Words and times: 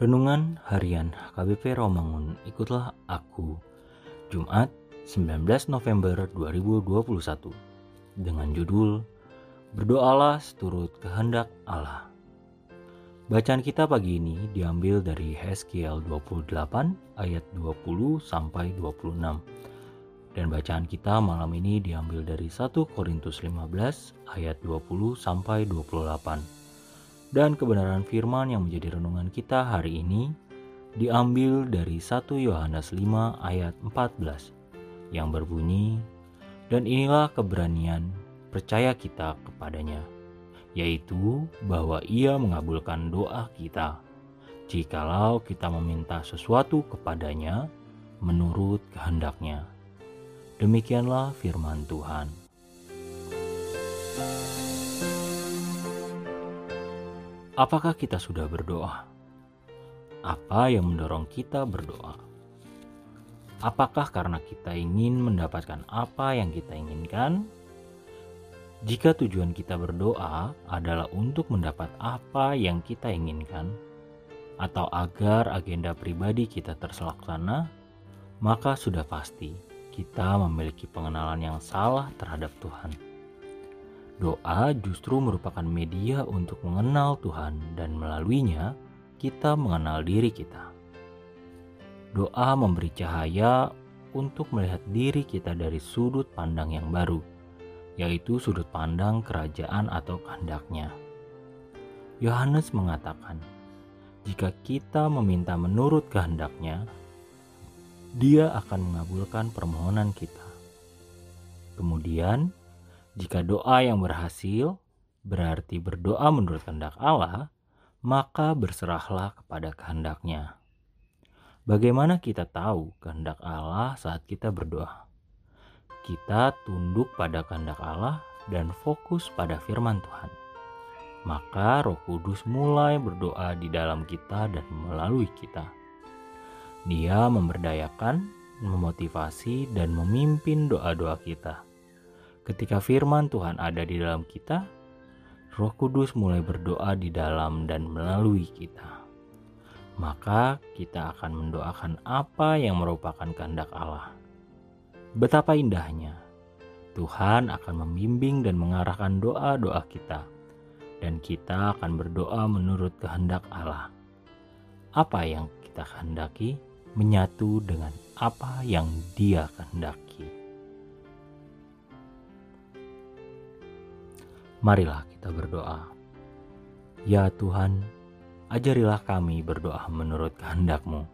Renungan 0.00 0.56
Harian 0.64 1.12
HKBP 1.12 1.76
Romangun 1.76 2.32
Ikutlah 2.48 2.96
Aku. 3.04 3.60
Jumat 4.32 4.72
19 5.04 5.44
November 5.68 6.24
2021 6.32 7.52
Dengan 8.16 8.48
judul 8.56 9.04
Berdoalah 9.76 10.40
seturut 10.40 10.96
kehendak 11.04 11.52
Allah. 11.68 12.08
Bacaan 13.28 13.60
kita 13.60 13.84
pagi 13.84 14.16
ini 14.16 14.48
diambil 14.56 15.04
dari 15.04 15.36
Heskiel 15.36 16.00
28 16.08 16.48
ayat 17.20 17.44
20 17.52 18.24
sampai 18.24 18.72
26 18.80 19.20
dan 20.32 20.46
bacaan 20.48 20.88
kita 20.88 21.20
malam 21.20 21.52
ini 21.52 21.76
diambil 21.76 22.24
dari 22.24 22.48
1 22.48 22.72
Korintus 22.96 23.44
15 23.44 23.68
ayat 24.32 24.56
20 24.64 25.12
sampai 25.12 25.68
28 25.68 26.59
dan 27.30 27.54
kebenaran 27.54 28.02
firman 28.02 28.50
yang 28.50 28.66
menjadi 28.66 28.98
renungan 28.98 29.30
kita 29.30 29.62
hari 29.62 30.02
ini 30.02 30.34
diambil 30.98 31.62
dari 31.70 32.02
1 32.02 32.26
Yohanes 32.42 32.90
5 32.90 33.38
ayat 33.38 33.74
14 33.86 35.14
yang 35.14 35.30
berbunyi 35.30 36.02
dan 36.66 36.86
inilah 36.86 37.30
keberanian 37.30 38.10
percaya 38.50 38.94
kita 38.98 39.38
kepadanya 39.46 40.02
yaitu 40.74 41.46
bahwa 41.66 41.98
ia 42.06 42.38
mengabulkan 42.38 43.10
doa 43.10 43.50
kita. 43.58 43.98
Jikalau 44.70 45.42
kita 45.42 45.66
meminta 45.66 46.22
sesuatu 46.22 46.86
kepadanya 46.86 47.66
menurut 48.22 48.78
kehendaknya. 48.94 49.66
Demikianlah 50.62 51.34
firman 51.34 51.82
Tuhan 51.90 52.30
Apakah 57.60 57.92
kita 57.92 58.16
sudah 58.16 58.48
berdoa? 58.48 59.04
Apa 60.24 60.72
yang 60.72 60.88
mendorong 60.88 61.28
kita 61.28 61.68
berdoa? 61.68 62.16
Apakah 63.60 64.08
karena 64.08 64.40
kita 64.40 64.72
ingin 64.72 65.20
mendapatkan 65.20 65.84
apa 65.92 66.40
yang 66.40 66.56
kita 66.56 66.72
inginkan? 66.72 67.44
Jika 68.88 69.12
tujuan 69.12 69.52
kita 69.52 69.76
berdoa 69.76 70.56
adalah 70.72 71.04
untuk 71.12 71.52
mendapat 71.52 71.92
apa 72.00 72.56
yang 72.56 72.80
kita 72.80 73.12
inginkan, 73.12 73.68
atau 74.56 74.88
agar 74.88 75.52
agenda 75.52 75.92
pribadi 75.92 76.48
kita 76.48 76.72
terlaksana, 76.80 77.68
maka 78.40 78.72
sudah 78.72 79.04
pasti 79.04 79.52
kita 79.92 80.40
memiliki 80.48 80.88
pengenalan 80.88 81.44
yang 81.44 81.60
salah 81.60 82.08
terhadap 82.16 82.56
Tuhan. 82.64 83.09
Doa 84.20 84.76
justru 84.76 85.16
merupakan 85.16 85.64
media 85.64 86.28
untuk 86.28 86.60
mengenal 86.60 87.16
Tuhan, 87.24 87.56
dan 87.72 87.96
melaluinya 87.96 88.76
kita 89.16 89.56
mengenal 89.56 90.04
diri 90.04 90.28
kita. 90.28 90.68
Doa 92.12 92.52
memberi 92.52 92.92
cahaya 92.92 93.72
untuk 94.12 94.52
melihat 94.52 94.84
diri 94.92 95.24
kita 95.24 95.56
dari 95.56 95.80
sudut 95.80 96.28
pandang 96.36 96.76
yang 96.76 96.92
baru, 96.92 97.24
yaitu 97.96 98.36
sudut 98.36 98.68
pandang 98.68 99.24
kerajaan 99.24 99.88
atau 99.88 100.20
kehendaknya. 100.20 100.92
Yohanes 102.20 102.76
mengatakan, 102.76 103.40
"Jika 104.28 104.52
kita 104.60 105.08
meminta 105.08 105.56
menurut 105.56 106.12
kehendaknya, 106.12 106.84
Dia 108.20 108.52
akan 108.52 108.80
mengabulkan 108.84 109.48
permohonan 109.48 110.12
kita." 110.12 110.44
Kemudian, 111.80 112.52
jika 113.18 113.42
doa 113.42 113.82
yang 113.82 113.98
berhasil 113.98 114.78
berarti 115.26 115.82
berdoa 115.82 116.30
menurut 116.30 116.62
kehendak 116.62 116.94
Allah, 116.94 117.50
maka 118.06 118.54
berserahlah 118.54 119.34
kepada 119.34 119.74
kehendaknya. 119.74 120.54
Bagaimana 121.66 122.22
kita 122.22 122.46
tahu 122.46 122.94
kehendak 123.02 123.42
Allah 123.42 123.98
saat 123.98 124.22
kita 124.30 124.54
berdoa? 124.54 125.10
Kita 126.06 126.54
tunduk 126.64 127.10
pada 127.18 127.42
kehendak 127.42 127.82
Allah 127.82 128.22
dan 128.48 128.70
fokus 128.86 129.28
pada 129.34 129.58
firman 129.66 129.98
Tuhan. 130.00 130.30
Maka 131.28 131.84
Roh 131.84 132.00
Kudus 132.08 132.46
mulai 132.48 132.96
berdoa 132.96 133.52
di 133.58 133.68
dalam 133.68 134.08
kita 134.08 134.48
dan 134.48 134.64
melalui 134.72 135.28
kita. 135.36 135.68
Dia 136.88 137.28
memberdayakan, 137.28 138.24
memotivasi, 138.64 139.68
dan 139.76 139.92
memimpin 139.92 140.72
doa-doa 140.72 141.20
kita 141.20 141.69
Ketika 142.50 142.82
firman 142.82 143.30
Tuhan 143.30 143.62
ada 143.62 143.86
di 143.86 144.02
dalam 144.02 144.26
kita, 144.26 144.66
Roh 145.54 145.70
Kudus 145.70 146.18
mulai 146.18 146.42
berdoa 146.42 146.98
di 146.98 147.06
dalam 147.06 147.70
dan 147.70 147.86
melalui 147.86 148.50
kita. 148.50 149.06
Maka 150.02 150.58
kita 150.74 151.14
akan 151.14 151.30
mendoakan 151.30 152.02
apa 152.02 152.58
yang 152.58 152.82
merupakan 152.82 153.30
kehendak 153.30 153.70
Allah. 153.70 154.10
Betapa 155.14 155.54
indahnya 155.54 156.18
Tuhan 156.98 157.54
akan 157.54 157.86
membimbing 157.86 158.42
dan 158.42 158.58
mengarahkan 158.58 159.22
doa-doa 159.22 159.86
kita, 159.86 160.26
dan 160.98 161.22
kita 161.22 161.78
akan 161.78 162.02
berdoa 162.02 162.50
menurut 162.50 162.98
kehendak 162.98 163.46
Allah. 163.54 163.94
Apa 164.90 165.22
yang 165.22 165.46
kita 165.62 165.86
kehendaki 165.86 166.58
menyatu 166.98 167.62
dengan 167.62 167.94
apa 168.18 168.66
yang 168.66 168.90
Dia 169.14 169.46
kehendaki. 169.54 170.39
Marilah 174.60 175.08
kita 175.08 175.32
berdoa. 175.32 175.88
Ya 177.08 177.32
Tuhan, 177.32 177.80
ajarilah 178.52 179.00
kami 179.08 179.40
berdoa 179.40 179.88
menurut 179.88 180.36
kehendak-Mu 180.36 181.08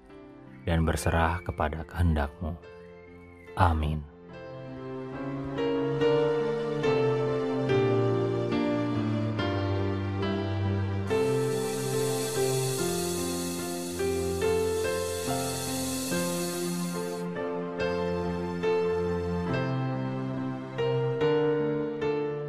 dan 0.67 0.83
berserah 0.83 1.39
kepada 1.47 1.87
kehendak-Mu. 1.87 2.59
Amin. 3.55 4.16